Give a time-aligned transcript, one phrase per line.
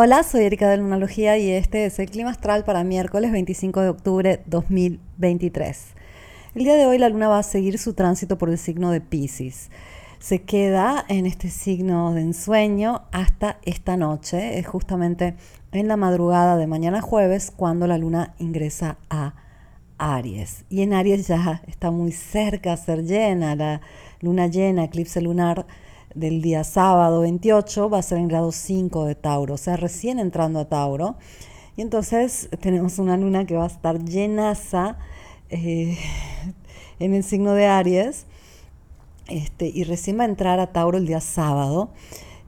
[0.00, 3.88] Hola, soy Erika de Lunalogía y este es el clima astral para miércoles 25 de
[3.88, 5.86] octubre 2023.
[6.54, 9.00] El día de hoy la luna va a seguir su tránsito por el signo de
[9.00, 9.70] Pisces.
[10.20, 15.34] Se queda en este signo de ensueño hasta esta noche, es justamente
[15.72, 19.34] en la madrugada de mañana jueves cuando la luna ingresa a
[19.98, 20.64] Aries.
[20.70, 23.80] Y en Aries ya está muy cerca a ser llena, la
[24.20, 25.66] luna llena, eclipse lunar
[26.14, 30.18] del día sábado 28 va a ser en grado 5 de Tauro, o sea, recién
[30.18, 31.16] entrando a Tauro.
[31.76, 34.98] Y entonces tenemos una luna que va a estar llenaza
[35.50, 35.96] eh,
[36.98, 38.26] en el signo de Aries.
[39.28, 41.90] Este, y recién va a entrar a Tauro el día sábado,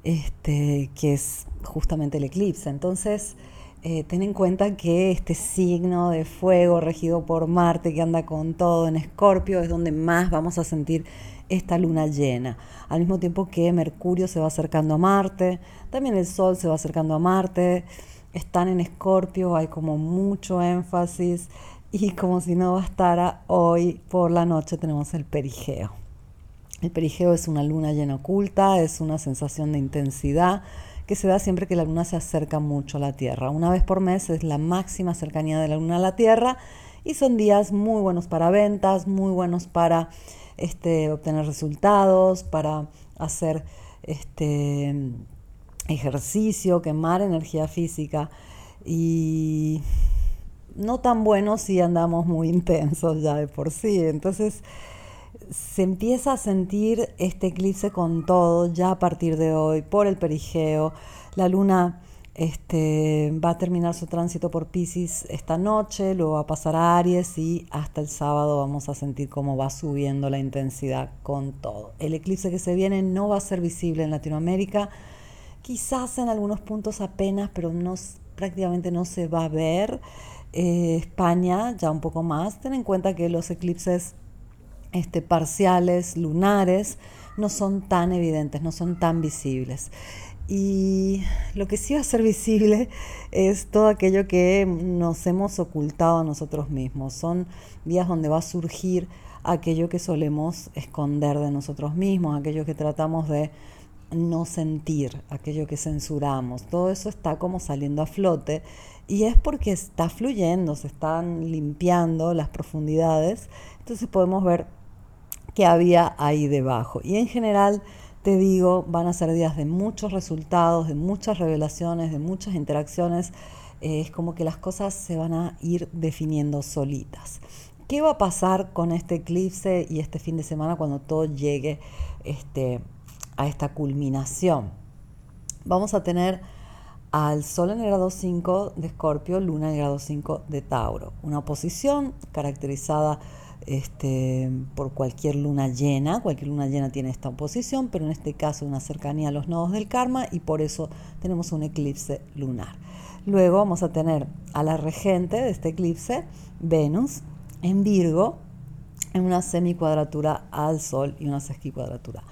[0.03, 2.71] este, que es justamente el eclipse.
[2.71, 3.37] Entonces,
[3.83, 8.53] eh, ten en cuenta que este signo de fuego regido por Marte que anda con
[8.53, 11.07] todo en Escorpio es donde más vamos a sentir
[11.49, 12.59] esta luna llena.
[12.91, 16.75] Al mismo tiempo que Mercurio se va acercando a Marte, también el Sol se va
[16.75, 17.85] acercando a Marte,
[18.35, 21.49] están en Escorpio, hay como mucho énfasis
[21.91, 25.93] y como si no bastara, hoy por la noche tenemos el perigeo.
[26.83, 30.63] El perigeo es una luna llena oculta, es una sensación de intensidad
[31.11, 33.51] que se da siempre que la luna se acerca mucho a la Tierra.
[33.51, 36.57] Una vez por mes es la máxima cercanía de la luna a la Tierra
[37.03, 40.11] y son días muy buenos para ventas, muy buenos para
[40.57, 42.87] este, obtener resultados, para
[43.19, 43.65] hacer
[44.05, 44.95] este,
[45.89, 48.31] ejercicio, quemar energía física
[48.85, 49.83] y
[50.77, 53.99] no tan buenos si andamos muy intensos ya de por sí.
[53.99, 54.63] Entonces
[55.51, 60.17] se empieza a sentir este eclipse con todo ya a partir de hoy por el
[60.17, 60.93] perigeo.
[61.35, 62.01] La luna
[62.35, 66.97] este, va a terminar su tránsito por Pisces esta noche, luego va a pasar a
[66.99, 71.93] Aries y hasta el sábado vamos a sentir cómo va subiendo la intensidad con todo.
[71.99, 74.91] El eclipse que se viene no va a ser visible en Latinoamérica,
[75.63, 77.95] quizás en algunos puntos apenas, pero no,
[78.37, 80.01] prácticamente no se va a ver.
[80.53, 82.61] Eh, España ya un poco más.
[82.61, 84.15] Ten en cuenta que los eclipses
[84.93, 86.99] este, parciales, lunares,
[87.37, 89.91] no son tan evidentes, no son tan visibles.
[90.49, 91.23] Y
[91.55, 92.89] lo que sí va a ser visible
[93.31, 97.15] es todo aquello que nos hemos ocultado a nosotros mismos.
[97.15, 97.47] Son
[97.85, 99.07] días donde va a surgir
[99.45, 103.53] aquello que solemos esconder de nosotros mismos, aquello que tratamos de
[104.11, 106.65] no sentir, aquello que censuramos.
[106.65, 108.63] Todo eso está como saliendo a flote
[109.07, 113.49] y es porque está fluyendo, se están limpiando las profundidades.
[113.79, 114.67] Entonces podemos ver
[115.65, 117.01] había ahí debajo.
[117.03, 117.83] Y en general
[118.23, 123.33] te digo, van a ser días de muchos resultados, de muchas revelaciones, de muchas interacciones.
[123.81, 127.41] Eh, es como que las cosas se van a ir definiendo solitas.
[127.89, 131.81] ¿Qué va a pasar con este eclipse y este fin de semana cuando todo llegue
[132.25, 132.81] este,
[133.37, 134.71] a esta culminación?
[135.65, 136.43] Vamos a tener
[137.11, 141.13] al Sol en el grado 5 de Escorpio, Luna en el grado 5 de Tauro.
[141.23, 143.19] Una oposición caracterizada
[143.67, 146.21] este, por cualquier luna llena.
[146.21, 149.73] Cualquier luna llena tiene esta oposición, pero en este caso una cercanía a los nodos
[149.73, 150.91] del karma y por eso
[151.21, 152.77] tenemos un eclipse lunar.
[153.27, 156.25] Luego vamos a tener a la regente de este eclipse,
[156.61, 157.21] Venus,
[157.63, 158.39] en Virgo,
[159.13, 162.23] en una semicuadratura al Sol y una sesquicuadratura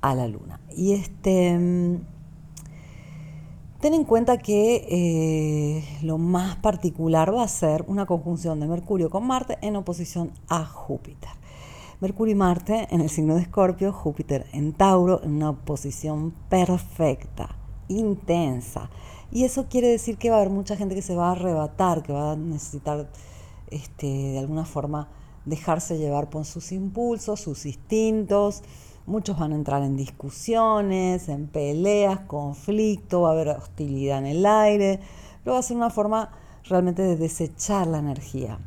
[0.00, 0.60] a la Luna.
[0.76, 1.98] Y este
[3.80, 9.08] Ten en cuenta que eh, lo más particular va a ser una conjunción de Mercurio
[9.08, 11.30] con Marte en oposición a Júpiter.
[12.00, 17.56] Mercurio y Marte en el signo de Escorpio, Júpiter en Tauro en una oposición perfecta,
[17.86, 18.90] intensa.
[19.30, 22.02] Y eso quiere decir que va a haber mucha gente que se va a arrebatar,
[22.02, 23.08] que va a necesitar
[23.70, 25.08] este, de alguna forma
[25.44, 28.64] dejarse llevar por sus impulsos, sus instintos
[29.08, 34.44] Muchos van a entrar en discusiones, en peleas, conflicto, va a haber hostilidad en el
[34.44, 35.00] aire,
[35.42, 36.30] pero va a ser una forma
[36.64, 38.58] realmente de desechar la energía.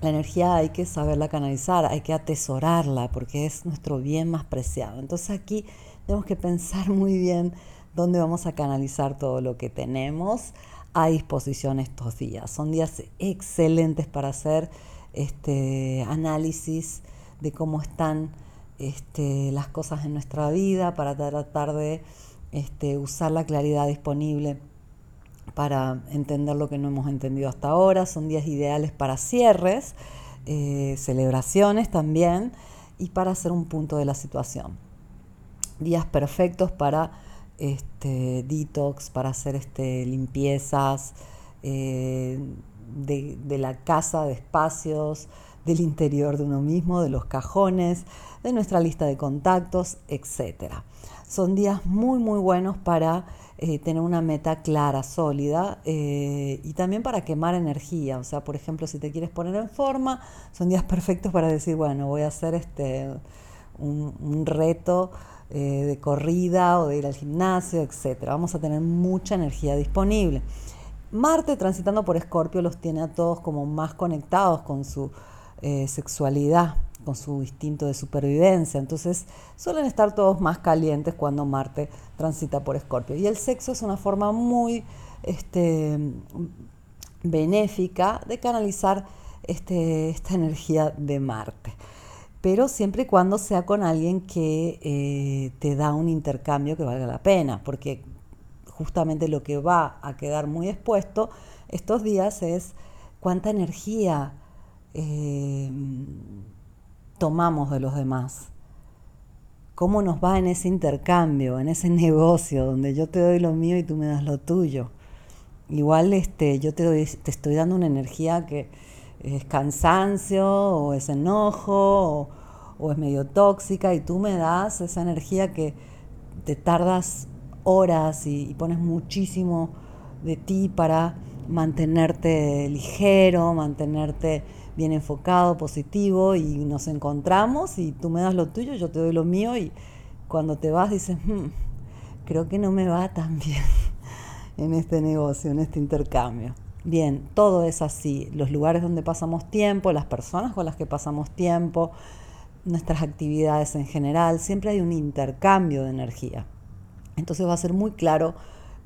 [0.00, 4.98] La energía hay que saberla canalizar, hay que atesorarla porque es nuestro bien más preciado.
[4.98, 5.64] Entonces aquí
[6.04, 7.52] tenemos que pensar muy bien
[7.94, 10.52] dónde vamos a canalizar todo lo que tenemos
[10.94, 12.50] a disposición estos días.
[12.50, 14.68] Son días excelentes para hacer
[15.12, 17.02] este análisis
[17.40, 18.32] de cómo están
[18.80, 22.02] este, las cosas en nuestra vida, para tratar de
[22.50, 24.58] este, usar la claridad disponible
[25.54, 28.06] para entender lo que no hemos entendido hasta ahora.
[28.06, 29.94] Son días ideales para cierres,
[30.46, 32.52] eh, celebraciones también
[32.98, 34.78] y para hacer un punto de la situación.
[35.78, 37.12] Días perfectos para
[37.58, 41.12] este, detox, para hacer este, limpiezas
[41.62, 42.38] eh,
[42.96, 45.28] de, de la casa, de espacios,
[45.64, 48.04] del interior de uno mismo, de los cajones,
[48.42, 50.72] de nuestra lista de contactos, etc.
[51.28, 53.26] son días muy, muy buenos para
[53.62, 58.16] eh, tener una meta clara, sólida eh, y también para quemar energía.
[58.16, 60.22] O sea, por ejemplo, si te quieres poner en forma,
[60.52, 63.10] son días perfectos para decir, bueno, voy a hacer este,
[63.78, 65.10] un, reto
[65.50, 68.24] eh, de corrida o de ir al gimnasio, etc.
[68.28, 70.40] Vamos a tener mucha energía disponible.
[71.10, 75.10] Marte transitando por Escorpio los tiene a todos como más conectados con su
[75.88, 78.78] sexualidad con su instinto de supervivencia.
[78.78, 79.26] Entonces
[79.56, 83.16] suelen estar todos más calientes cuando Marte transita por Escorpio.
[83.16, 84.84] Y el sexo es una forma muy
[85.22, 85.98] este,
[87.22, 89.06] benéfica de canalizar
[89.44, 91.72] este, esta energía de Marte.
[92.40, 97.06] Pero siempre y cuando sea con alguien que eh, te da un intercambio que valga
[97.06, 98.02] la pena, porque
[98.70, 101.28] justamente lo que va a quedar muy expuesto
[101.68, 102.72] estos días es
[103.20, 104.39] cuánta energía
[104.94, 105.70] eh,
[107.18, 108.48] tomamos de los demás.
[109.74, 113.78] ¿Cómo nos va en ese intercambio, en ese negocio donde yo te doy lo mío
[113.78, 114.90] y tú me das lo tuyo?
[115.68, 118.68] Igual este, yo te, doy, te estoy dando una energía que
[119.22, 122.28] es cansancio o es enojo
[122.78, 125.74] o, es medio tóxica y tú me das esa energía que
[126.44, 127.28] te tardas
[127.62, 129.70] horas y pones muchísimo
[130.24, 131.14] de ti para
[131.48, 134.42] mantenerte ligero, mantenerte
[134.80, 139.12] bien enfocado, positivo y nos encontramos y tú me das lo tuyo, yo te doy
[139.12, 139.72] lo mío y
[140.26, 141.48] cuando te vas dices, hmm,
[142.24, 143.62] creo que no me va tan bien
[144.56, 146.54] en este negocio, en este intercambio.
[146.82, 151.30] Bien, todo es así, los lugares donde pasamos tiempo, las personas con las que pasamos
[151.30, 151.90] tiempo,
[152.64, 156.46] nuestras actividades en general, siempre hay un intercambio de energía.
[157.16, 158.34] Entonces va a ser muy claro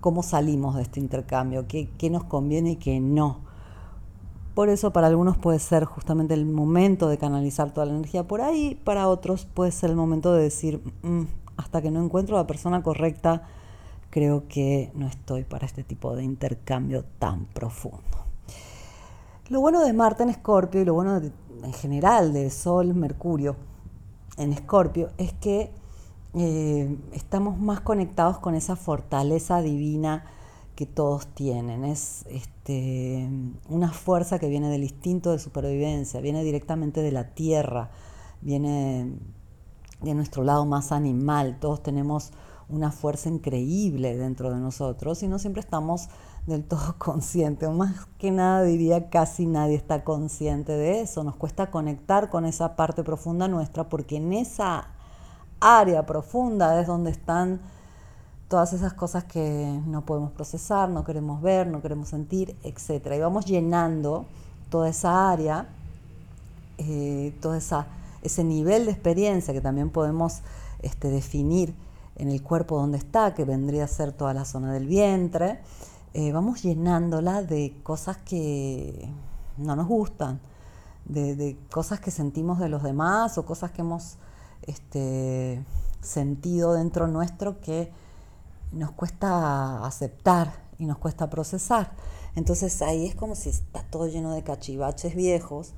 [0.00, 3.53] cómo salimos de este intercambio, qué, qué nos conviene y qué no.
[4.54, 8.40] Por eso para algunos puede ser justamente el momento de canalizar toda la energía por
[8.40, 11.22] ahí, para otros puede ser el momento de decir, mm,
[11.56, 13.42] hasta que no encuentro la persona correcta,
[14.10, 17.98] creo que no estoy para este tipo de intercambio tan profundo.
[19.48, 23.56] Lo bueno de Marte en Escorpio y lo bueno en general de Sol, Mercurio
[24.36, 25.72] en Escorpio es que
[26.34, 30.24] eh, estamos más conectados con esa fortaleza divina
[30.74, 31.84] que todos tienen.
[31.84, 33.28] Es este,
[33.68, 37.90] una fuerza que viene del instinto de supervivencia, viene directamente de la tierra,
[38.40, 39.12] viene
[40.02, 41.58] de nuestro lado más animal.
[41.60, 42.32] Todos tenemos
[42.68, 46.08] una fuerza increíble dentro de nosotros y no siempre estamos
[46.46, 51.24] del todo conscientes, o más que nada diría casi nadie está consciente de eso.
[51.24, 54.88] Nos cuesta conectar con esa parte profunda nuestra porque en esa
[55.60, 57.60] área profunda es donde están
[58.54, 63.14] todas esas cosas que no podemos procesar, no queremos ver, no queremos sentir, etc.
[63.16, 64.26] Y vamos llenando
[64.70, 65.66] toda esa área,
[66.78, 70.42] eh, todo ese nivel de experiencia que también podemos
[70.82, 71.74] este, definir
[72.14, 75.58] en el cuerpo donde está, que vendría a ser toda la zona del vientre,
[76.12, 79.10] eh, vamos llenándola de cosas que
[79.56, 80.38] no nos gustan,
[81.06, 84.14] de, cosas que sentimos de los demás o cosas que hemos
[84.62, 85.60] este,
[86.02, 88.03] sentido dentro nuestro que
[88.74, 91.92] nos cuesta aceptar y nos cuesta procesar.
[92.36, 95.74] Entonces ahí es como si está todo lleno de cachivaches viejos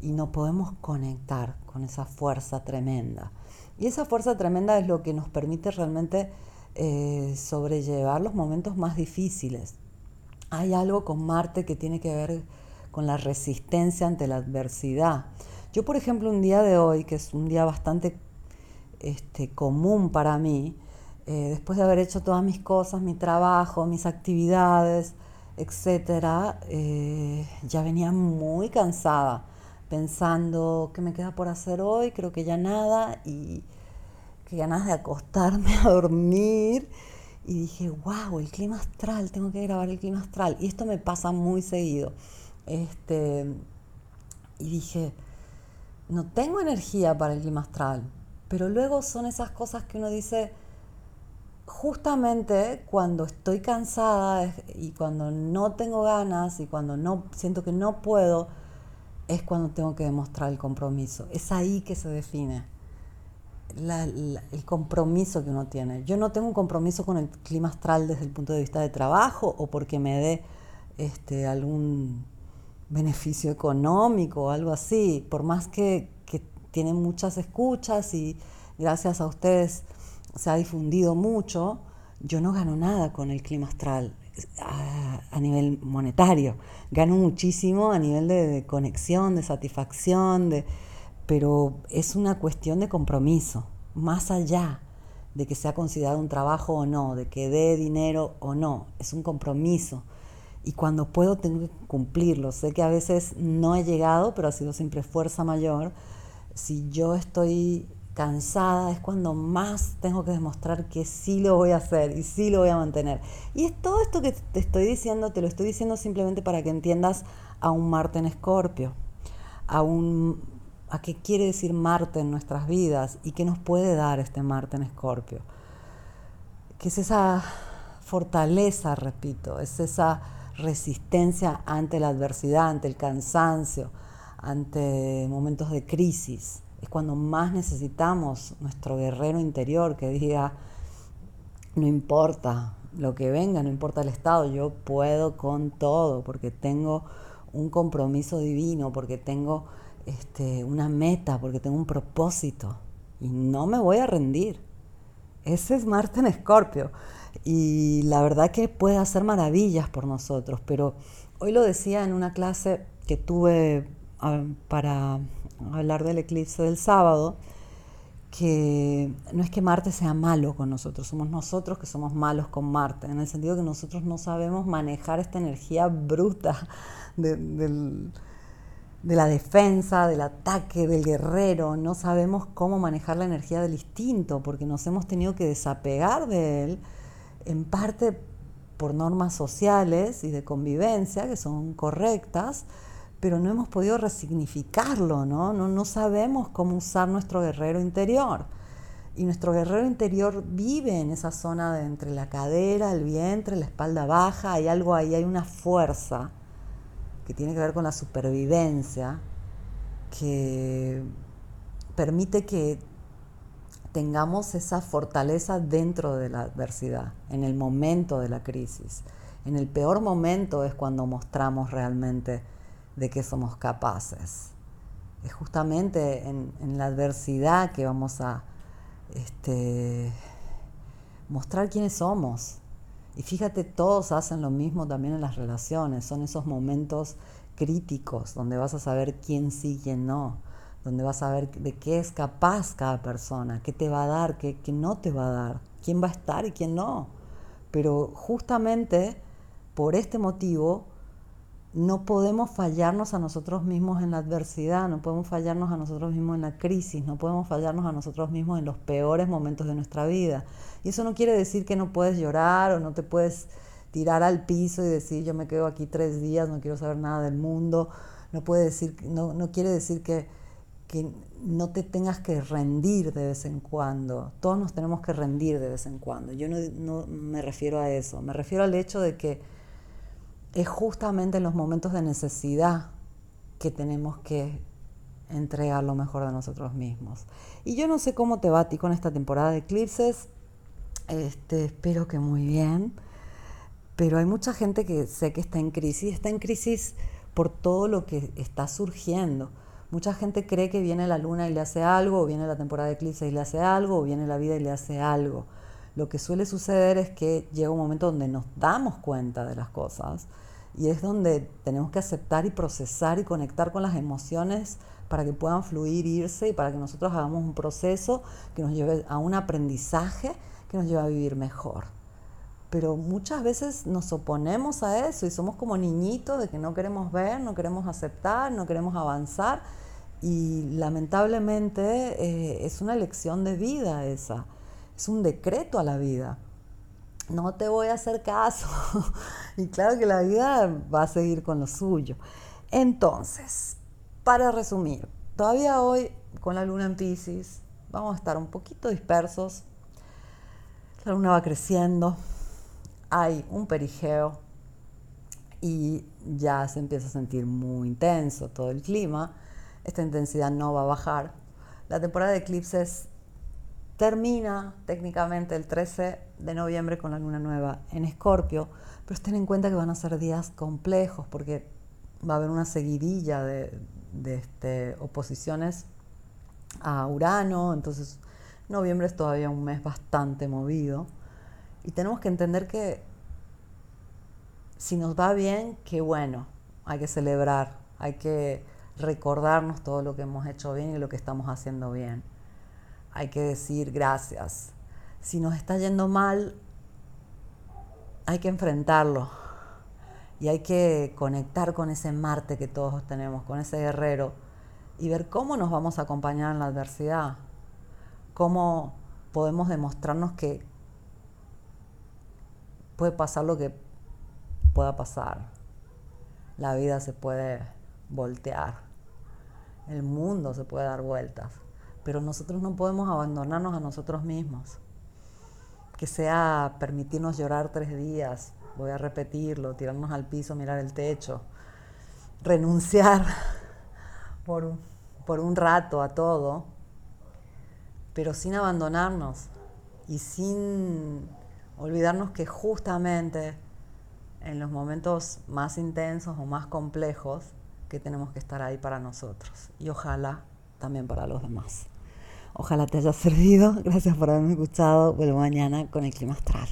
[0.00, 3.32] y no podemos conectar con esa fuerza tremenda.
[3.78, 6.32] Y esa fuerza tremenda es lo que nos permite realmente
[6.74, 9.74] eh, sobrellevar los momentos más difíciles.
[10.50, 12.42] Hay algo con Marte que tiene que ver
[12.90, 15.26] con la resistencia ante la adversidad.
[15.72, 18.18] Yo, por ejemplo, un día de hoy, que es un día bastante
[19.00, 20.76] este, común para mí,
[21.30, 25.12] eh, después de haber hecho todas mis cosas, mi trabajo, mis actividades,
[25.58, 29.44] etcétera, eh, ya venía muy cansada,
[29.90, 33.62] pensando qué me queda por hacer hoy, creo que ya nada, y
[34.46, 36.88] que ganas de acostarme a dormir.
[37.44, 40.56] Y dije, wow, el clima astral, tengo que grabar el clima astral.
[40.60, 42.14] Y esto me pasa muy seguido.
[42.64, 43.54] Este,
[44.58, 45.12] y dije,
[46.08, 48.02] no tengo energía para el clima astral.
[48.48, 50.52] Pero luego son esas cosas que uno dice,
[51.68, 58.02] justamente cuando estoy cansada y cuando no tengo ganas y cuando no siento que no
[58.02, 58.48] puedo,
[59.28, 61.28] es cuando tengo que demostrar el compromiso.
[61.30, 62.64] Es ahí que se define
[63.76, 66.04] el compromiso que uno tiene.
[66.04, 68.88] Yo no tengo un compromiso con el clima astral desde el punto de vista de
[68.88, 70.42] trabajo o porque me dé
[70.96, 72.24] este, algún
[72.88, 76.42] beneficio económico o algo así, por más que, que
[76.84, 78.38] muchas escuchas y
[78.78, 79.82] gracias a ustedes
[80.38, 81.80] se ha difundido mucho,
[82.20, 84.14] yo no gano nada con el clima astral
[84.60, 86.56] a, nivel monetario.
[86.92, 90.64] Gano muchísimo a nivel de, conexión, de satisfacción, de,
[91.26, 94.80] pero es una cuestión de compromiso, más allá
[95.34, 99.12] de que sea considerado un trabajo o no, de que dé dinero o no, es
[99.12, 100.04] un compromiso.
[100.62, 102.52] Y cuando puedo tengo que cumplirlo.
[102.52, 105.92] Sé que a veces no he llegado, pero ha sido siempre fuerza mayor.
[106.54, 111.76] Si yo estoy cansada es cuando más tengo que demostrar que sí lo voy a
[111.76, 113.20] hacer y sí lo voy a mantener.
[113.54, 116.70] Y es todo esto que te estoy diciendo, te lo estoy diciendo simplemente para que
[116.70, 117.24] entiendas
[117.60, 118.92] a un Marte en Escorpio,
[119.68, 120.42] a un
[120.90, 124.78] a qué quiere decir Marte en nuestras vidas y qué nos puede dar este Marte
[124.78, 125.42] en Escorpio.
[126.76, 127.44] Que es esa
[128.00, 130.22] fortaleza, repito, es esa
[130.56, 133.92] resistencia ante la adversidad, ante el cansancio,
[134.38, 136.64] ante momentos de crisis.
[136.80, 140.54] Es cuando más necesitamos nuestro guerrero interior que diga,
[141.74, 147.04] no importa lo que venga, no importa el estado, yo puedo con todo porque tengo
[147.52, 149.66] un compromiso divino, porque tengo
[150.06, 152.76] este, una meta, porque tengo un propósito
[153.20, 154.60] y no me voy a rendir.
[155.44, 156.90] Ese es Marte en Escorpio
[157.44, 160.94] y la verdad que puede hacer maravillas por nosotros, pero
[161.38, 163.88] hoy lo decía en una clase que tuve
[164.68, 165.20] para
[165.72, 167.36] hablar del eclipse del sábado,
[168.30, 172.64] que no es que Marte sea malo con nosotros, somos nosotros que somos malos con
[172.70, 176.68] Marte, en el sentido que nosotros no sabemos manejar esta energía bruta
[177.16, 178.12] del
[179.02, 184.42] de la defensa, del ataque, del guerrero, no sabemos cómo manejar la energía del instinto,
[184.42, 186.78] porque nos hemos tenido que desapegar de él,
[187.44, 188.20] en parte
[188.76, 192.64] por normas sociales y de convivencia, que son correctas,
[193.20, 195.52] pero no hemos podido resignificarlo, ¿no?
[195.52, 198.46] No, sabemos cómo usar nuestro guerrero interior.
[199.16, 203.64] Y nuestro guerrero interior vive en esa zona de entre la cadera, el vientre, la
[203.64, 206.30] espalda baja, hay algo ahí, hay una fuerza
[207.26, 209.20] que tiene que ver con la supervivencia,
[210.16, 211.02] que
[211.96, 212.78] permite que
[213.90, 219.02] tengamos esa fortaleza dentro de la adversidad, en el momento de la crisis.
[219.44, 222.42] En el peor momento es cuando mostramos realmente
[222.98, 224.50] de qué somos capaces.
[225.24, 228.44] Es justamente en, la adversidad que vamos a
[229.14, 230.12] este,
[231.28, 232.58] mostrar quiénes somos,
[233.16, 237.16] y fíjate, todos hacen lo mismo también en las relaciones, son esos momentos
[237.56, 240.36] críticos donde vas a saber quién sí, quién no,
[240.84, 244.38] donde vas a ver de qué es capaz cada persona, qué te va a dar,
[244.38, 247.08] qué, qué no te va a dar, quién va a estar y quién no.
[247.72, 249.20] Pero justamente
[249.74, 250.84] por este motivo
[251.78, 256.34] no podemos fallarnos a nosotros mismos en la adversidad, no podemos fallarnos a nosotros mismos
[256.34, 260.04] en la crisis, no podemos fallarnos a nosotros mismos en los peores momentos de nuestra
[260.04, 260.44] vida.
[260.82, 263.46] Y eso no quiere decir que no puedes llorar o no te puedes
[263.92, 267.22] tirar al piso y decir yo me quedo aquí tres días, no quiero saber nada
[267.22, 267.90] del mundo.
[268.32, 270.26] No, puede decir, no, no quiere decir que,
[270.88, 271.08] que
[271.44, 274.32] no te tengas que rendir de vez en cuando.
[274.40, 276.32] Todos nos tenemos que rendir de vez en cuando.
[276.32, 279.57] Yo no, no me refiero a eso, me refiero al hecho de que
[280.60, 282.90] es justamente en los momentos de necesidad
[283.60, 284.60] que tenemos que
[285.28, 287.26] entregar lo mejor de nosotros mismos.
[287.64, 290.28] Y yo no sé cómo te va a ti con esta temporada de eclipses.
[291.06, 292.92] Este, espero que muy bien.
[293.94, 296.12] Pero hay mucha gente que sé que está en crisis.
[296.12, 296.96] Está en crisis
[297.34, 299.50] por todo lo que está surgiendo.
[299.92, 302.88] Mucha gente cree que viene la luna y le hace algo, o viene la temporada
[302.88, 305.46] de eclipses y le hace algo, o viene la vida y le hace algo.
[305.94, 309.68] Lo que suele suceder es que llega un momento donde nos damos cuenta de las
[309.68, 310.26] cosas
[310.78, 315.32] y es donde tenemos que aceptar y procesar y conectar con las emociones para que
[315.32, 318.22] puedan fluir, irse y para que nosotros hagamos un proceso
[318.54, 320.32] que nos lleve a un aprendizaje
[320.68, 321.86] que nos lleve a vivir mejor.
[322.70, 327.10] Pero muchas veces nos oponemos a eso y somos como niñitos de que no queremos
[327.10, 329.62] ver, no queremos aceptar, no queremos avanzar
[330.20, 334.46] y lamentablemente eh, es una lección de vida esa,
[334.96, 336.38] es un decreto a la vida
[337.28, 338.66] no te voy a hacer caso.
[339.56, 342.16] y claro que la vida va a seguir con lo suyo.
[342.70, 343.76] Entonces,
[344.24, 349.64] para resumir, todavía hoy con la luna en Pisces vamos a estar un poquito dispersos.
[351.04, 352.16] La luna va creciendo,
[353.10, 354.38] hay un perigeo
[355.60, 356.04] y
[356.36, 359.32] ya se empieza a sentir muy intenso todo el clima.
[359.84, 361.32] Esta intensidad no va a bajar.
[361.88, 363.08] La temporada de eclipses
[363.96, 368.68] termina técnicamente el 13 de noviembre con la luna nueva en Escorpio,
[369.06, 371.66] pero ten en cuenta que van a ser días complejos porque
[372.28, 373.78] va a haber una seguidilla de,
[374.24, 375.86] este, oposiciones
[376.80, 378.18] a Urano, entonces
[378.68, 381.06] noviembre es todavía un mes bastante movido
[381.84, 383.02] y tenemos que entender que
[384.76, 386.46] si nos va bien, qué bueno,
[386.84, 388.62] hay que celebrar, hay que
[388.96, 392.22] recordarnos todo lo que hemos hecho bien y lo que estamos haciendo bien.
[393.12, 394.72] Hay que decir gracias,
[395.20, 396.54] si nos está yendo mal,
[398.26, 399.30] hay que enfrentarlo
[400.40, 404.34] y hay que conectar con ese Marte que todos tenemos, con ese guerrero,
[404.98, 407.36] y ver cómo nos vamos a acompañar en la adversidad,
[408.34, 408.94] cómo
[409.32, 410.64] podemos demostrarnos que
[412.96, 413.74] puede pasar lo que
[414.74, 415.50] pueda pasar.
[416.56, 417.66] La vida se puede
[418.08, 418.80] voltear,
[419.86, 421.52] el mundo se puede dar vueltas,
[422.04, 424.80] pero nosotros no podemos abandonarnos a nosotros mismos.
[425.98, 431.42] Que sea permitirnos llorar tres días, voy a repetirlo, tirarnos al piso, mirar el techo,
[432.42, 433.26] renunciar
[434.46, 434.80] por un,
[435.26, 436.64] por un rato a todo,
[438.14, 439.48] pero sin abandonarnos
[440.06, 441.28] y sin
[441.76, 443.58] olvidarnos que justamente
[444.40, 447.52] en los momentos más intensos o más complejos
[447.88, 450.44] que tenemos que estar ahí para nosotros y ojalá
[450.78, 451.86] también para los demás.
[452.60, 453.76] Ojalá te haya servido.
[453.84, 455.14] Gracias por haberme escuchado.
[455.14, 456.68] Vuelvo mañana con el clima astral.